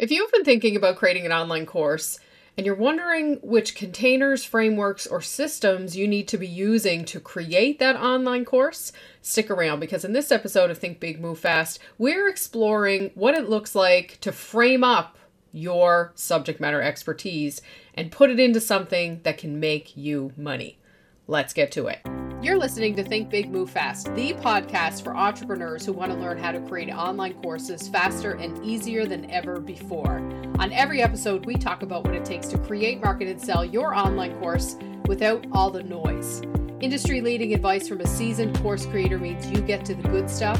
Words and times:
If 0.00 0.10
you've 0.10 0.32
been 0.32 0.46
thinking 0.46 0.76
about 0.76 0.96
creating 0.96 1.26
an 1.26 1.32
online 1.32 1.66
course 1.66 2.18
and 2.56 2.64
you're 2.64 2.74
wondering 2.74 3.34
which 3.42 3.74
containers, 3.74 4.42
frameworks, 4.42 5.06
or 5.06 5.20
systems 5.20 5.94
you 5.94 6.08
need 6.08 6.26
to 6.28 6.38
be 6.38 6.48
using 6.48 7.04
to 7.04 7.20
create 7.20 7.78
that 7.80 7.96
online 7.96 8.46
course, 8.46 8.92
stick 9.20 9.50
around 9.50 9.78
because 9.78 10.02
in 10.02 10.14
this 10.14 10.32
episode 10.32 10.70
of 10.70 10.78
Think 10.78 11.00
Big, 11.00 11.20
Move 11.20 11.38
Fast, 11.38 11.80
we're 11.98 12.30
exploring 12.30 13.10
what 13.14 13.34
it 13.34 13.50
looks 13.50 13.74
like 13.74 14.16
to 14.22 14.32
frame 14.32 14.82
up 14.82 15.18
your 15.52 16.12
subject 16.14 16.60
matter 16.62 16.80
expertise 16.80 17.60
and 17.92 18.10
put 18.10 18.30
it 18.30 18.40
into 18.40 18.58
something 18.58 19.20
that 19.24 19.36
can 19.36 19.60
make 19.60 19.98
you 19.98 20.32
money. 20.34 20.78
Let's 21.26 21.52
get 21.52 21.70
to 21.72 21.88
it. 21.88 22.29
You're 22.42 22.56
listening 22.56 22.96
to 22.96 23.04
Think 23.04 23.28
Big, 23.28 23.50
Move 23.50 23.68
Fast, 23.68 24.14
the 24.14 24.32
podcast 24.32 25.04
for 25.04 25.14
entrepreneurs 25.14 25.84
who 25.84 25.92
want 25.92 26.10
to 26.10 26.16
learn 26.16 26.38
how 26.38 26.52
to 26.52 26.60
create 26.62 26.88
online 26.88 27.34
courses 27.34 27.86
faster 27.86 28.32
and 28.32 28.64
easier 28.64 29.04
than 29.04 29.30
ever 29.30 29.60
before. 29.60 30.22
On 30.58 30.72
every 30.72 31.02
episode, 31.02 31.44
we 31.44 31.56
talk 31.56 31.82
about 31.82 32.04
what 32.04 32.14
it 32.14 32.24
takes 32.24 32.46
to 32.46 32.56
create, 32.56 33.02
market, 33.04 33.28
and 33.28 33.38
sell 33.38 33.62
your 33.62 33.94
online 33.94 34.40
course 34.40 34.76
without 35.04 35.44
all 35.52 35.70
the 35.70 35.82
noise. 35.82 36.40
Industry 36.80 37.20
leading 37.20 37.52
advice 37.52 37.86
from 37.86 38.00
a 38.00 38.06
seasoned 38.06 38.58
course 38.60 38.86
creator 38.86 39.18
means 39.18 39.50
you 39.50 39.60
get 39.60 39.84
to 39.84 39.94
the 39.94 40.08
good 40.08 40.30
stuff 40.30 40.58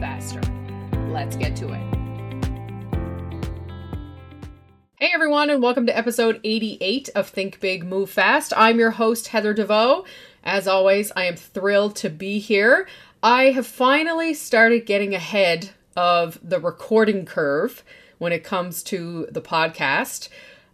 faster. 0.00 0.40
Let's 1.10 1.36
get 1.36 1.54
to 1.56 1.74
it. 1.74 1.98
Hey 5.00 5.10
everyone, 5.14 5.48
and 5.48 5.62
welcome 5.62 5.86
to 5.86 5.96
episode 5.96 6.40
88 6.42 7.10
of 7.14 7.28
Think 7.28 7.60
Big, 7.60 7.84
Move 7.84 8.10
Fast. 8.10 8.52
I'm 8.56 8.78
your 8.78 8.92
host, 8.92 9.28
Heather 9.28 9.54
DeVoe. 9.54 10.04
As 10.44 10.68
always, 10.68 11.12
I 11.16 11.24
am 11.24 11.36
thrilled 11.36 11.96
to 11.96 12.10
be 12.10 12.38
here. 12.38 12.86
I 13.22 13.50
have 13.50 13.66
finally 13.66 14.34
started 14.34 14.86
getting 14.86 15.14
ahead 15.14 15.70
of 15.96 16.38
the 16.42 16.60
recording 16.60 17.26
curve 17.26 17.82
when 18.18 18.32
it 18.32 18.44
comes 18.44 18.82
to 18.84 19.26
the 19.30 19.40
podcast. 19.40 20.28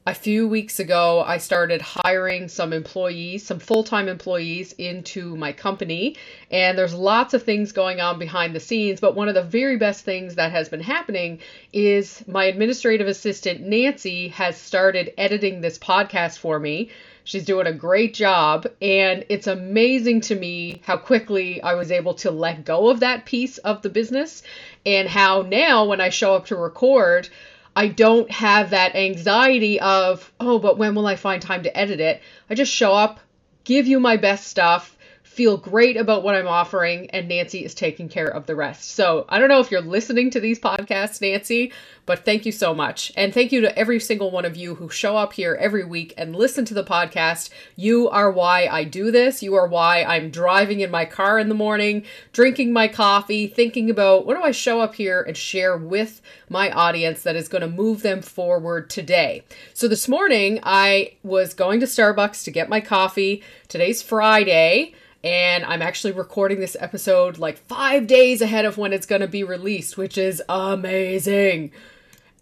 A 0.07 0.13
few 0.13 0.47
weeks 0.47 0.81
ago, 0.81 1.25
I 1.27 1.39
started 1.39 1.81
hiring 1.81 2.49
some 2.49 2.75
employees, 2.75 3.47
some 3.47 3.59
full 3.59 3.85
time 3.85 4.07
employees 4.07 4.75
into 4.75 5.35
my 5.35 5.51
company. 5.53 6.19
And 6.51 6.77
there's 6.77 6.93
lots 6.93 7.33
of 7.33 7.43
things 7.43 7.73
going 7.73 8.03
on 8.03 8.19
behind 8.19 8.55
the 8.55 8.61
scenes. 8.61 9.01
But 9.01 9.15
one 9.15 9.31
of 9.31 9.35
the 9.35 9.43
very 9.43 9.79
best 9.79 10.05
things 10.05 10.35
that 10.35 10.53
has 10.53 10.69
been 10.69 10.81
happening 10.81 11.39
is 11.73 12.23
my 12.29 12.45
administrative 12.45 13.07
assistant, 13.07 13.63
Nancy, 13.63 14.29
has 14.29 14.59
started 14.59 15.15
editing 15.17 15.63
this 15.63 15.79
podcast 15.79 16.39
for 16.39 16.61
me. 16.61 16.91
She's 17.25 17.47
doing 17.47 17.67
a 17.67 17.73
great 17.73 18.13
job, 18.13 18.67
and 18.83 19.25
it's 19.31 19.47
amazing 19.47 20.21
to 20.23 20.35
me 20.35 20.83
how 20.85 20.99
quickly 20.99 21.63
I 21.63 21.73
was 21.73 21.91
able 21.91 22.15
to 22.17 22.31
let 22.31 22.67
go 22.67 22.91
of 22.91 23.01
that 23.01 23.25
piece 23.25 23.57
of 23.59 23.81
the 23.81 23.89
business, 23.89 24.43
and 24.85 25.09
how 25.09 25.41
now 25.41 25.87
when 25.87 26.03
I 26.03 26.11
show 26.11 26.35
up 26.35 26.47
to 26.47 26.57
record, 26.57 27.31
I 27.75 27.89
don't 27.89 28.31
have 28.31 28.71
that 28.71 28.95
anxiety 28.95 29.81
of, 29.81 30.31
oh, 30.39 30.59
but 30.59 30.77
when 30.77 30.95
will 30.95 31.07
I 31.07 31.17
find 31.17 31.41
time 31.41 31.63
to 31.63 31.77
edit 31.77 31.99
it? 31.99 32.21
I 32.51 32.55
just 32.55 32.73
show 32.73 32.93
up, 32.93 33.21
give 33.65 33.87
you 33.87 34.01
my 34.01 34.19
best 34.19 34.47
stuff, 34.47 34.97
feel 35.35 35.57
great 35.57 35.97
about 35.97 36.23
what 36.23 36.37
I'm 36.37 36.47
offering, 36.47 37.11
and 37.11 37.27
Nancy 37.27 37.65
is 37.65 37.75
taking 37.75 38.09
care 38.09 38.29
of 38.29 38.47
the 38.47 38.55
rest. 38.55 38.93
So 38.93 39.27
I 39.29 39.41
don't 39.41 39.49
know 39.49 39.59
if 39.59 39.69
you're 39.69 39.81
listening 39.81 40.31
to 40.31 40.39
these 40.39 40.61
podcasts, 40.61 41.21
Nancy, 41.21 41.73
but 42.07 42.25
thank 42.25 42.47
you 42.47 42.53
so 42.53 42.73
much. 42.73 43.13
And 43.17 43.35
thank 43.35 43.51
you 43.51 43.61
to 43.63 43.77
every 43.77 43.99
single 43.99 44.31
one 44.31 44.45
of 44.45 44.57
you 44.57 44.77
who 44.77 44.89
show 44.89 45.17
up 45.17 45.33
here 45.33 45.57
every 45.59 45.85
week 45.85 46.15
and 46.17 46.37
listen 46.37 46.65
to 46.67 46.75
the 46.75 46.85
podcast. 46.85 47.51
You 47.75 48.09
are 48.11 48.31
why 48.31 48.69
I 48.69 48.85
do 48.85 49.11
this. 49.11 49.43
You 49.43 49.57
are 49.57 49.67
why 49.67 50.05
I'm 50.05 50.31
driving 50.31 50.81
in 50.81 50.91
my 50.93 51.05
car 51.05 51.41
in 51.41 51.49
the 51.49 51.55
morning, 51.57 52.05
drinking 52.33 52.73
my 52.73 52.87
coffee, 52.87 53.49
thinking 53.49 53.91
about 53.91 54.27
what 54.27 54.37
do 54.37 54.43
I 54.45 54.53
show 54.53 54.81
up 54.81 54.95
here 54.95 55.21
and 55.21 55.37
share 55.37 55.77
with 55.77 56.23
my 56.49 56.71
audience 56.71 57.23
that 57.23 57.35
is 57.35 57.49
going 57.49 57.63
to 57.63 57.69
move 57.69 58.03
them 58.03 58.23
forward 58.23 58.89
today. 58.89 59.43
So 59.73 59.89
this 59.89 60.09
morning, 60.09 60.61
I 60.63 61.15
was 61.25 61.55
going 61.55 61.81
to 61.81 61.87
Starbucks 61.87 62.45
to 62.45 62.53
get 62.53 62.69
my 62.69 62.81
coffee. 62.81 63.43
Today's 63.67 64.01
Friday 64.01 64.95
and 65.25 65.65
I'm 65.65 65.81
actually 65.81 66.13
recording 66.13 66.61
this 66.61 66.77
episode 66.79 67.39
like 67.39 67.57
five 67.57 68.07
days 68.07 68.43
ahead 68.43 68.67
of 68.67 68.77
when 68.77 68.93
it's 68.93 69.07
going 69.07 69.23
to 69.23 69.27
be 69.27 69.43
released, 69.43 69.97
which 69.97 70.19
is 70.19 70.43
amazing. 70.51 71.73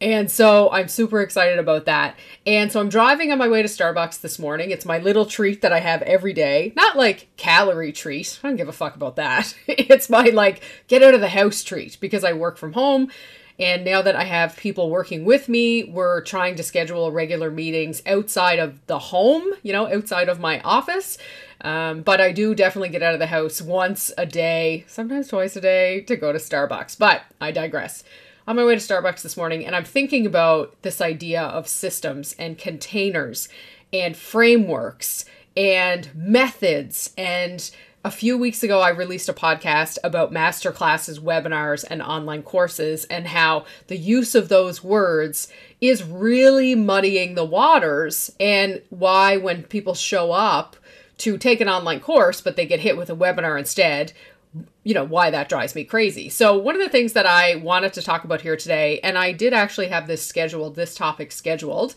And 0.00 0.28
so 0.28 0.68
I'm 0.72 0.88
super 0.88 1.20
excited 1.20 1.60
about 1.60 1.84
that. 1.84 2.16
And 2.44 2.72
so 2.72 2.80
I'm 2.80 2.88
driving 2.88 3.30
on 3.30 3.38
my 3.38 3.48
way 3.48 3.62
to 3.62 3.68
Starbucks 3.68 4.20
this 4.20 4.36
morning. 4.36 4.72
It's 4.72 4.84
my 4.84 4.98
little 4.98 5.26
treat 5.26 5.62
that 5.62 5.72
I 5.72 5.78
have 5.78 6.02
every 6.02 6.32
day. 6.32 6.72
Not 6.74 6.96
like 6.96 7.28
calorie 7.36 7.92
treat. 7.92 8.40
I 8.42 8.48
don't 8.48 8.56
give 8.56 8.68
a 8.68 8.72
fuck 8.72 8.96
about 8.96 9.14
that. 9.14 9.54
it's 9.68 10.10
my 10.10 10.24
like 10.24 10.64
get 10.88 11.04
out 11.04 11.14
of 11.14 11.20
the 11.20 11.28
house 11.28 11.62
treat 11.62 11.98
because 12.00 12.24
I 12.24 12.32
work 12.32 12.56
from 12.58 12.72
home 12.72 13.12
and 13.58 13.84
now 13.84 14.02
that 14.02 14.16
I 14.16 14.24
have 14.24 14.56
people 14.56 14.90
working 14.90 15.24
with 15.24 15.48
me, 15.48 15.84
we're 15.84 16.22
trying 16.22 16.56
to 16.56 16.62
schedule 16.62 17.12
regular 17.12 17.50
meetings 17.50 18.02
outside 18.06 18.58
of 18.58 18.84
the 18.86 18.98
home, 18.98 19.52
you 19.62 19.72
know, 19.72 19.92
outside 19.92 20.28
of 20.28 20.40
my 20.40 20.60
office. 20.60 21.18
Um, 21.60 22.02
but 22.02 22.20
I 22.20 22.32
do 22.32 22.54
definitely 22.54 22.88
get 22.88 23.02
out 23.02 23.14
of 23.14 23.20
the 23.20 23.26
house 23.26 23.62
once 23.62 24.10
a 24.18 24.26
day, 24.26 24.84
sometimes 24.88 25.28
twice 25.28 25.54
a 25.54 25.60
day, 25.60 26.00
to 26.02 26.16
go 26.16 26.32
to 26.32 26.38
Starbucks. 26.38 26.98
But 26.98 27.22
I 27.40 27.52
digress. 27.52 28.02
On 28.48 28.56
my 28.56 28.64
way 28.64 28.74
to 28.74 28.80
Starbucks 28.80 29.22
this 29.22 29.36
morning, 29.36 29.64
and 29.64 29.76
I'm 29.76 29.84
thinking 29.84 30.26
about 30.26 30.74
this 30.82 31.00
idea 31.00 31.42
of 31.42 31.68
systems 31.68 32.34
and 32.38 32.58
containers 32.58 33.48
and 33.92 34.16
frameworks 34.16 35.24
and 35.56 36.08
methods 36.14 37.12
and 37.16 37.70
a 38.04 38.10
few 38.10 38.36
weeks 38.36 38.62
ago, 38.64 38.80
I 38.80 38.88
released 38.88 39.28
a 39.28 39.32
podcast 39.32 39.96
about 40.02 40.32
master 40.32 40.72
classes, 40.72 41.20
webinars, 41.20 41.84
and 41.88 42.02
online 42.02 42.42
courses, 42.42 43.04
and 43.04 43.28
how 43.28 43.64
the 43.86 43.96
use 43.96 44.34
of 44.34 44.48
those 44.48 44.82
words 44.82 45.48
is 45.80 46.02
really 46.02 46.74
muddying 46.74 47.34
the 47.34 47.44
waters, 47.44 48.32
and 48.40 48.82
why 48.90 49.36
when 49.36 49.62
people 49.62 49.94
show 49.94 50.32
up 50.32 50.76
to 51.18 51.38
take 51.38 51.60
an 51.60 51.68
online 51.68 52.00
course, 52.00 52.40
but 52.40 52.56
they 52.56 52.66
get 52.66 52.80
hit 52.80 52.96
with 52.96 53.08
a 53.08 53.14
webinar 53.14 53.56
instead, 53.56 54.12
you 54.82 54.94
know, 54.94 55.04
why 55.04 55.30
that 55.30 55.48
drives 55.48 55.76
me 55.76 55.84
crazy. 55.84 56.28
So, 56.28 56.58
one 56.58 56.74
of 56.74 56.80
the 56.80 56.88
things 56.88 57.12
that 57.12 57.26
I 57.26 57.54
wanted 57.56 57.92
to 57.92 58.02
talk 58.02 58.24
about 58.24 58.40
here 58.40 58.56
today, 58.56 58.98
and 59.04 59.16
I 59.16 59.30
did 59.30 59.52
actually 59.52 59.88
have 59.88 60.08
this 60.08 60.26
scheduled, 60.26 60.74
this 60.74 60.96
topic 60.96 61.30
scheduled. 61.30 61.94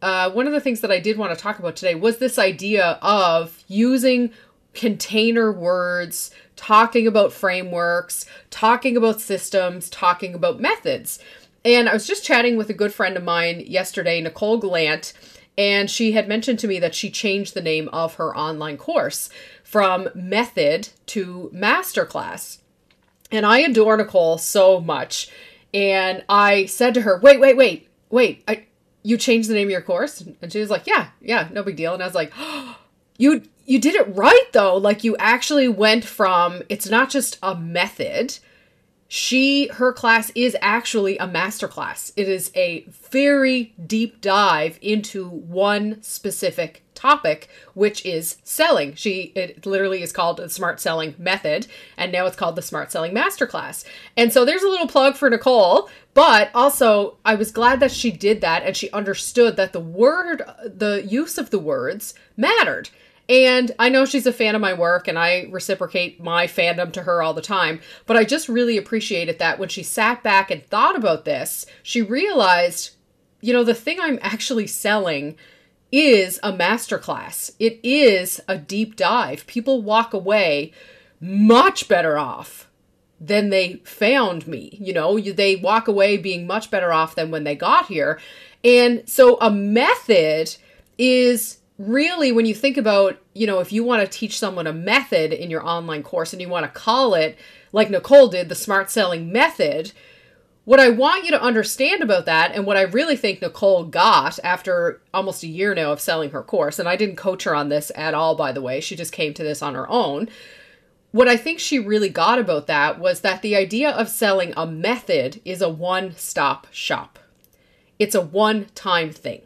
Uh, 0.00 0.30
one 0.30 0.46
of 0.46 0.52
the 0.52 0.60
things 0.60 0.80
that 0.82 0.92
I 0.92 1.00
did 1.00 1.18
want 1.18 1.36
to 1.36 1.42
talk 1.42 1.58
about 1.58 1.74
today 1.74 1.94
was 1.94 2.18
this 2.18 2.38
idea 2.38 2.98
of 3.02 3.64
using 3.66 4.30
container 4.78 5.52
words, 5.52 6.30
talking 6.56 7.06
about 7.06 7.32
frameworks, 7.32 8.24
talking 8.48 8.96
about 8.96 9.20
systems, 9.20 9.90
talking 9.90 10.34
about 10.34 10.60
methods. 10.60 11.18
And 11.64 11.88
I 11.88 11.92
was 11.92 12.06
just 12.06 12.24
chatting 12.24 12.56
with 12.56 12.70
a 12.70 12.74
good 12.74 12.94
friend 12.94 13.16
of 13.16 13.24
mine 13.24 13.64
yesterday, 13.66 14.20
Nicole 14.20 14.56
Glant, 14.56 15.12
and 15.58 15.90
she 15.90 16.12
had 16.12 16.28
mentioned 16.28 16.60
to 16.60 16.68
me 16.68 16.78
that 16.78 16.94
she 16.94 17.10
changed 17.10 17.52
the 17.52 17.60
name 17.60 17.88
of 17.88 18.14
her 18.14 18.34
online 18.36 18.76
course 18.76 19.28
from 19.64 20.08
Method 20.14 20.90
to 21.06 21.50
Masterclass. 21.52 22.58
And 23.32 23.44
I 23.44 23.58
adore 23.58 23.96
Nicole 23.96 24.38
so 24.38 24.80
much. 24.80 25.28
And 25.74 26.24
I 26.28 26.66
said 26.66 26.94
to 26.94 27.02
her, 27.02 27.18
wait, 27.18 27.40
wait, 27.40 27.56
wait, 27.56 27.88
wait, 28.08 28.44
I, 28.46 28.66
you 29.02 29.18
changed 29.18 29.50
the 29.50 29.54
name 29.54 29.66
of 29.66 29.72
your 29.72 29.82
course? 29.82 30.24
And 30.40 30.52
she 30.52 30.60
was 30.60 30.70
like, 30.70 30.86
yeah, 30.86 31.08
yeah, 31.20 31.48
no 31.50 31.64
big 31.64 31.76
deal. 31.76 31.92
And 31.92 32.02
I 32.02 32.06
was 32.06 32.14
like, 32.14 32.32
oh, 32.38 32.78
you 33.18 33.42
you 33.68 33.78
did 33.78 33.94
it 33.94 34.16
right 34.16 34.46
though. 34.52 34.78
Like 34.78 35.04
you 35.04 35.14
actually 35.18 35.68
went 35.68 36.02
from 36.02 36.62
it's 36.70 36.88
not 36.88 37.10
just 37.10 37.38
a 37.42 37.54
method. 37.54 38.38
She 39.08 39.68
her 39.68 39.92
class 39.92 40.32
is 40.34 40.56
actually 40.62 41.18
a 41.18 41.26
master 41.26 41.68
class. 41.68 42.10
It 42.16 42.30
is 42.30 42.50
a 42.54 42.86
very 43.10 43.74
deep 43.86 44.22
dive 44.22 44.78
into 44.80 45.28
one 45.28 46.02
specific 46.02 46.82
topic, 46.94 47.50
which 47.74 48.06
is 48.06 48.38
selling. 48.42 48.94
She 48.94 49.32
it 49.34 49.66
literally 49.66 50.02
is 50.02 50.12
called 50.12 50.38
the 50.38 50.48
smart 50.48 50.80
selling 50.80 51.14
method, 51.18 51.66
and 51.98 52.10
now 52.10 52.24
it's 52.24 52.36
called 52.36 52.56
the 52.56 52.62
smart 52.62 52.90
selling 52.90 53.14
masterclass. 53.14 53.84
And 54.16 54.32
so 54.32 54.46
there's 54.46 54.62
a 54.62 54.68
little 54.68 54.88
plug 54.88 55.14
for 55.14 55.28
Nicole, 55.28 55.90
but 56.14 56.50
also 56.54 57.18
I 57.22 57.34
was 57.34 57.50
glad 57.50 57.80
that 57.80 57.92
she 57.92 58.10
did 58.10 58.40
that 58.40 58.62
and 58.62 58.74
she 58.74 58.90
understood 58.92 59.56
that 59.56 59.74
the 59.74 59.80
word 59.80 60.42
the 60.64 61.04
use 61.06 61.36
of 61.36 61.50
the 61.50 61.58
words 61.58 62.14
mattered. 62.34 62.88
And 63.28 63.72
I 63.78 63.90
know 63.90 64.06
she's 64.06 64.26
a 64.26 64.32
fan 64.32 64.54
of 64.54 64.60
my 64.60 64.72
work 64.72 65.06
and 65.06 65.18
I 65.18 65.46
reciprocate 65.50 66.22
my 66.22 66.46
fandom 66.46 66.92
to 66.94 67.02
her 67.02 67.22
all 67.22 67.34
the 67.34 67.42
time, 67.42 67.80
but 68.06 68.16
I 68.16 68.24
just 68.24 68.48
really 68.48 68.78
appreciated 68.78 69.38
that 69.38 69.58
when 69.58 69.68
she 69.68 69.82
sat 69.82 70.22
back 70.22 70.50
and 70.50 70.66
thought 70.66 70.96
about 70.96 71.26
this, 71.26 71.66
she 71.82 72.00
realized, 72.00 72.92
you 73.42 73.52
know, 73.52 73.64
the 73.64 73.74
thing 73.74 73.98
I'm 74.00 74.18
actually 74.22 74.66
selling 74.66 75.36
is 75.92 76.40
a 76.42 76.52
masterclass. 76.52 77.52
It 77.58 77.80
is 77.82 78.40
a 78.48 78.56
deep 78.56 78.96
dive. 78.96 79.46
People 79.46 79.82
walk 79.82 80.14
away 80.14 80.72
much 81.20 81.88
better 81.88 82.18
off 82.18 82.68
than 83.20 83.50
they 83.50 83.74
found 83.84 84.46
me. 84.46 84.78
You 84.80 84.92
know, 84.92 85.18
they 85.18 85.56
walk 85.56 85.88
away 85.88 86.16
being 86.16 86.46
much 86.46 86.70
better 86.70 86.92
off 86.92 87.14
than 87.14 87.30
when 87.30 87.44
they 87.44 87.56
got 87.56 87.86
here. 87.86 88.18
And 88.64 89.08
so 89.08 89.38
a 89.40 89.50
method 89.50 90.56
is 90.96 91.57
really 91.78 92.32
when 92.32 92.44
you 92.44 92.54
think 92.54 92.76
about 92.76 93.16
you 93.34 93.46
know 93.46 93.60
if 93.60 93.72
you 93.72 93.84
want 93.84 94.02
to 94.02 94.18
teach 94.18 94.38
someone 94.38 94.66
a 94.66 94.72
method 94.72 95.32
in 95.32 95.48
your 95.48 95.64
online 95.64 96.02
course 96.02 96.32
and 96.32 96.42
you 96.42 96.48
want 96.48 96.66
to 96.66 96.80
call 96.80 97.14
it 97.14 97.38
like 97.72 97.88
nicole 97.88 98.26
did 98.26 98.48
the 98.48 98.54
smart 98.54 98.90
selling 98.90 99.30
method 99.30 99.92
what 100.68 100.80
I 100.80 100.90
want 100.90 101.24
you 101.24 101.30
to 101.30 101.42
understand 101.42 102.02
about 102.02 102.26
that, 102.26 102.52
and 102.54 102.66
what 102.66 102.76
I 102.76 102.82
really 102.82 103.16
think 103.16 103.40
Nicole 103.40 103.84
got 103.84 104.38
after 104.44 105.00
almost 105.14 105.42
a 105.42 105.46
year 105.46 105.74
now 105.74 105.92
of 105.92 105.98
selling 105.98 106.32
her 106.32 106.42
course, 106.42 106.78
and 106.78 106.86
I 106.86 106.94
didn't 106.94 107.16
coach 107.16 107.44
her 107.44 107.54
on 107.54 107.70
this 107.70 107.90
at 107.94 108.12
all, 108.12 108.34
by 108.34 108.52
the 108.52 108.60
way, 108.60 108.82
she 108.82 108.94
just 108.94 109.10
came 109.10 109.32
to 109.32 109.42
this 109.42 109.62
on 109.62 109.74
her 109.74 109.88
own. 109.88 110.28
What 111.10 111.26
I 111.26 111.38
think 111.38 111.58
she 111.58 111.78
really 111.78 112.10
got 112.10 112.38
about 112.38 112.66
that 112.66 112.98
was 112.98 113.22
that 113.22 113.40
the 113.40 113.56
idea 113.56 113.88
of 113.88 114.10
selling 114.10 114.52
a 114.58 114.66
method 114.66 115.40
is 115.42 115.62
a 115.62 115.70
one 115.70 116.14
stop 116.16 116.66
shop, 116.70 117.18
it's 117.98 118.14
a 118.14 118.20
one 118.20 118.66
time 118.74 119.10
thing, 119.10 119.40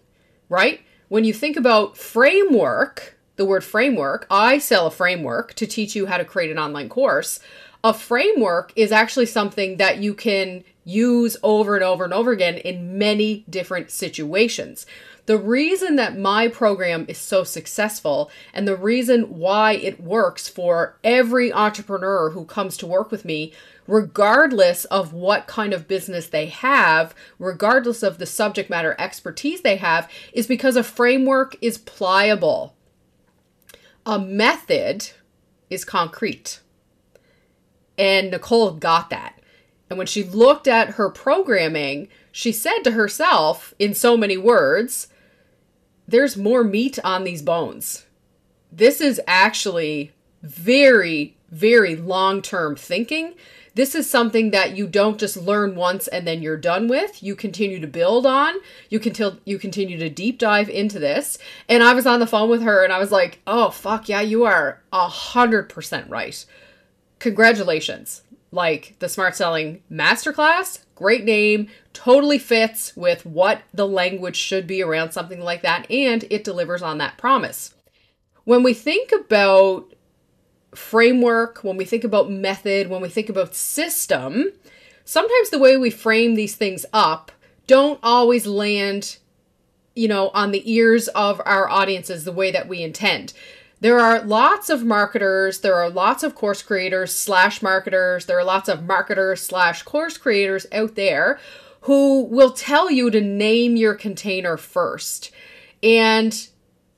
right? 0.49 0.81
When 1.13 1.25
you 1.25 1.35
think 1.35 1.59
about 1.59 1.99
framework, 1.99 3.19
the 3.37 3.45
word 3.45 3.65
framework, 3.65 4.27
I 4.31 4.57
sell 4.57 4.87
a 4.87 4.91
framework 4.91 5.53
to 5.57 5.67
teach 5.67 5.95
you 5.95 6.07
how 6.07 6.17
to 6.17 6.25
create 6.25 6.51
an 6.51 6.59
online 6.59 6.89
course. 6.89 7.39
A 7.85 7.93
framework 7.93 8.73
is 8.77 8.93
actually 8.93 9.27
something 9.27 9.77
that 9.77 9.99
you 9.99 10.15
can 10.15 10.65
use 10.87 11.37
over 11.43 11.75
and 11.75 11.85
over 11.85 12.05
and 12.05 12.15
over 12.15 12.31
again 12.31 12.55
in 12.55 12.97
many 12.97 13.45
different 13.51 13.91
situations. 13.91 14.87
The 15.27 15.39
reason 15.39 15.97
that 15.97 16.19
my 16.19 16.49
program 16.49 17.07
is 17.09 17.19
so 17.19 17.45
successful 17.45 18.31
and 18.53 18.67
the 18.67 18.77
reason 18.77 19.39
why 19.39 19.75
it 19.75 20.01
works 20.01 20.49
for 20.49 20.99
every 21.05 21.53
entrepreneur 21.53 22.31
who 22.31 22.45
comes 22.45 22.77
to 22.79 22.89
work 22.89 23.13
with 23.13 23.25
me, 23.25 23.53
regardless 23.87 24.85
of 24.87 25.13
what 25.13 25.47
kind 25.47 25.73
of 25.73 25.87
business 25.87 26.27
they 26.27 26.47
have, 26.47 27.15
regardless 27.39 28.03
of 28.03 28.19
the 28.19 28.27
subject 28.27 28.69
matter 28.69 28.97
expertise 28.99 29.61
they 29.61 29.77
have, 29.77 30.11
is 30.33 30.49
because 30.49 30.75
a 30.75 30.83
framework 30.83 31.57
is 31.61 31.79
pliable. 31.79 32.75
A 34.05 34.19
method 34.19 35.11
is 35.71 35.85
concrete. 35.85 36.59
And 37.97 38.33
Nicole 38.33 38.73
got 38.73 39.11
that. 39.11 39.39
And 39.89 39.99
when 39.99 40.09
she 40.09 40.25
looked 40.25 40.67
at 40.67 40.95
her 40.95 41.11
programming, 41.11 42.09
she 42.33 42.51
said 42.51 42.81
to 42.83 42.93
herself, 42.93 43.73
in 43.79 43.95
so 43.95 44.17
many 44.17 44.37
words, 44.37 45.09
there's 46.13 46.37
more 46.37 46.63
meat 46.63 46.99
on 47.03 47.25
these 47.25 47.43
bones. 47.43 48.05
This 48.71 49.01
is 49.01 49.21
actually 49.27 50.13
very, 50.43 51.37
very 51.51 51.97
long 51.97 52.43
term 52.43 52.77
thinking. 52.77 53.35
This 53.75 53.95
is 53.95 54.09
something 54.09 54.51
that 54.51 54.77
you 54.77 54.87
don't 54.87 55.19
just 55.19 55.39
learn 55.39 55.75
once 55.75 56.07
and 56.07 56.27
then 56.27 56.43
you're 56.43 56.59
done 56.59 56.89
with. 56.89 57.23
You 57.23 57.35
continue 57.35 57.81
to 57.81 57.87
build 57.87 58.27
on. 58.27 58.55
You 58.91 59.01
can 59.01 59.41
you 59.47 59.59
continue 59.59 59.99
to 59.99 60.11
deep 60.11 60.39
dive 60.39 60.69
into 60.69 60.99
this. 60.99 61.39
And 61.67 61.83
I 61.83 61.95
was 61.95 62.07
on 62.07 62.21
the 62.21 62.27
phone 62.27 62.51
with 62.51 62.63
her 62.63 62.85
and 62.85 62.93
I 62.93 62.99
was 62.99 63.11
like, 63.11 63.41
"Oh 63.47 63.71
fuck 63.71 64.11
yeah, 64.11 64.21
you 64.21 64.45
are 64.45 64.83
a 64.93 65.09
hundred 65.09 65.71
percent 65.71 66.11
right. 66.11 66.45
Congratulations! 67.21 68.23
like 68.53 68.95
the 68.99 69.09
Smart 69.09 69.35
Selling 69.35 69.83
Masterclass. 69.91 70.81
Great 71.03 71.25
name, 71.25 71.67
totally 71.93 72.39
fits 72.39 72.97
with 72.97 73.27
what 73.27 73.63
the 73.75 73.89
language 73.89 74.37
should 74.37 74.69
be 74.69 74.81
around 74.81 75.11
something 75.11 75.41
like 75.41 75.63
that, 75.63 75.91
and 75.91 76.25
it 76.31 76.45
delivers 76.45 76.81
on 76.81 76.99
that 76.99 77.19
promise. 77.19 77.75
When 78.45 78.63
we 78.63 78.73
think 78.73 79.11
about 79.11 79.93
framework, 80.77 81.65
when 81.65 81.77
we 81.77 81.85
think 81.85 82.05
about 82.05 82.31
method, 82.31 82.87
when 82.87 83.03
we 83.03 83.09
think 83.09 83.29
about 83.29 83.57
system, 83.57 84.53
sometimes 85.05 85.51
the 85.51 85.59
way 85.59 85.77
we 85.77 85.91
frame 85.91 86.37
these 86.37 86.55
things 86.55 86.87
up 86.93 87.33
don't 87.67 87.99
always 88.01 88.47
land, 88.47 89.19
you 89.97 90.07
know, 90.07 90.29
on 90.29 90.53
the 90.53 90.73
ears 90.73 91.09
of 91.09 91.43
our 91.45 91.69
audiences 91.69 92.23
the 92.23 92.31
way 92.31 92.53
that 92.53 92.69
we 92.69 92.81
intend 92.81 93.33
there 93.83 93.99
are 93.99 94.23
lots 94.23 94.71
of 94.71 94.85
marketers 94.85 95.61
there 95.61 95.75
are 95.75 95.91
lots 95.91 96.23
of 96.23 96.35
course 96.35 96.63
creators 96.63 97.15
slash 97.15 97.61
marketers 97.63 98.27
there 98.27 98.39
are 98.39 98.45
lots 98.45 98.69
of 98.69 98.85
marketers 98.85 99.43
slash 99.43 99.83
course 99.83 100.17
creators 100.17 100.67
out 100.73 100.95
there 100.95 101.39
who 101.83 102.25
will 102.25 102.53
tell 102.53 102.91
you 102.91 103.11
to 103.11 103.21
name 103.21 103.77
your 103.77 103.95
container 103.95 104.57
first. 104.57 105.31
And 105.83 106.49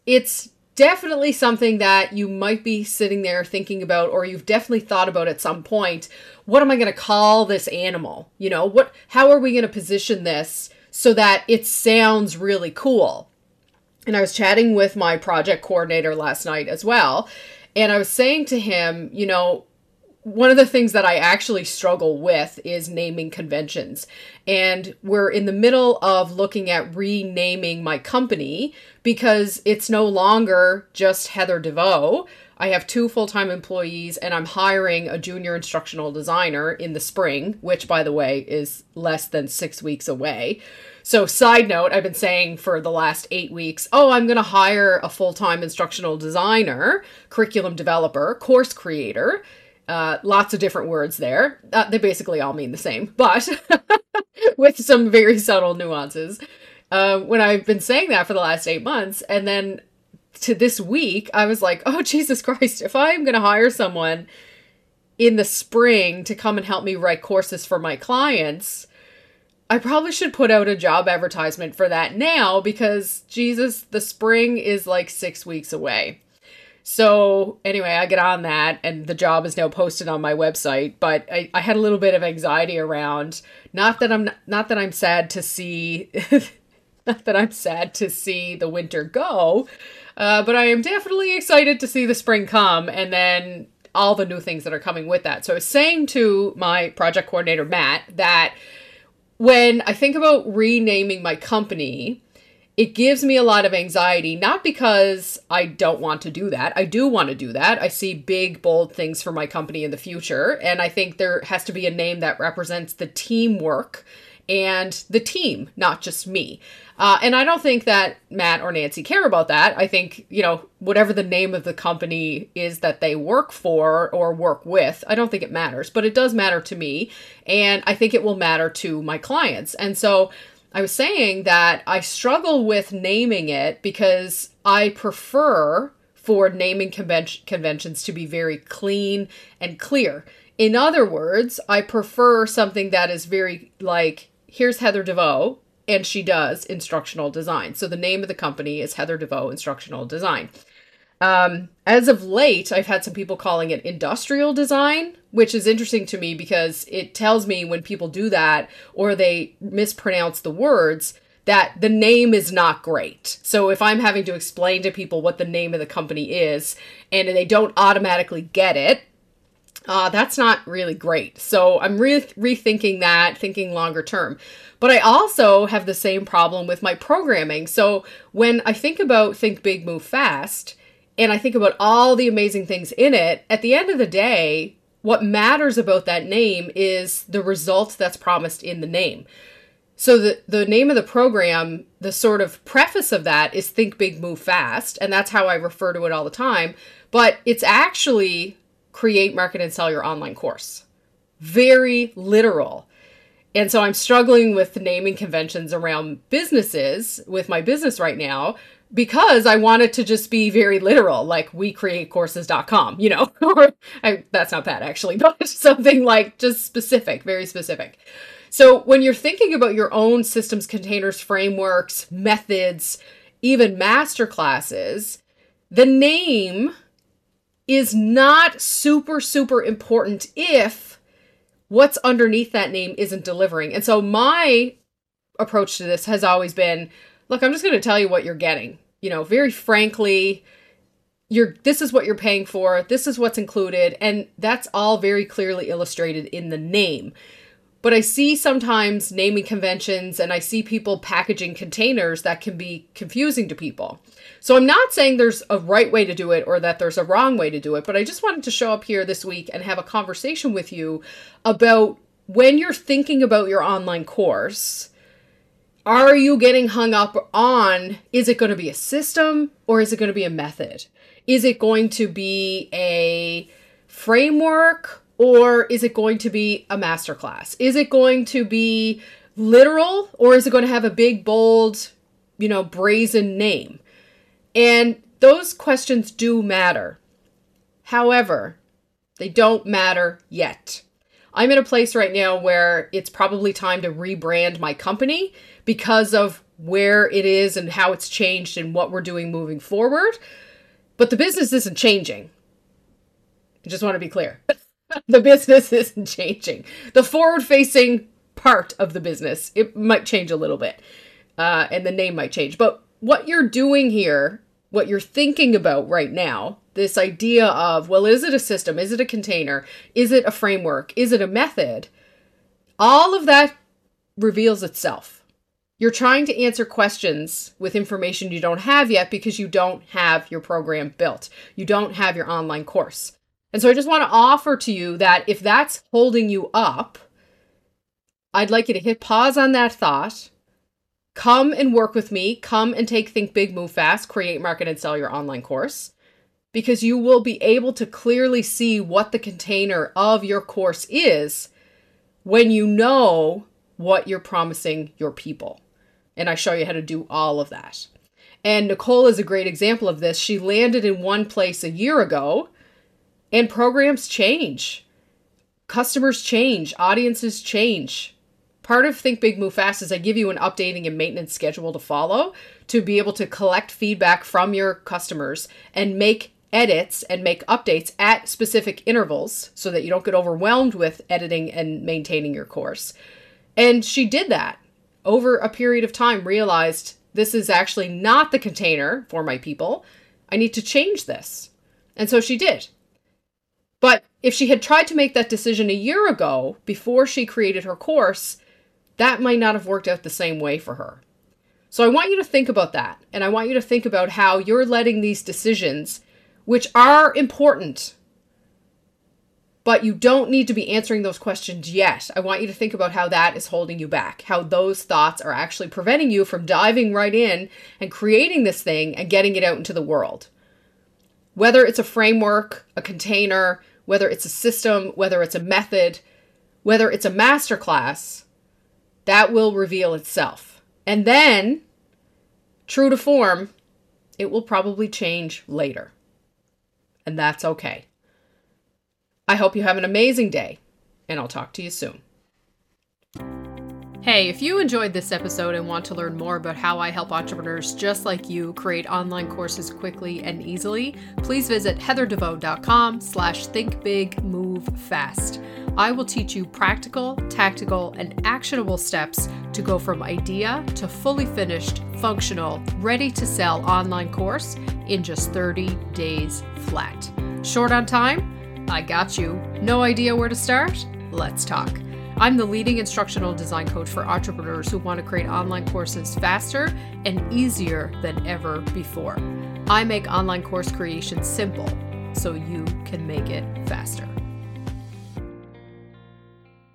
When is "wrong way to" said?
257.04-257.60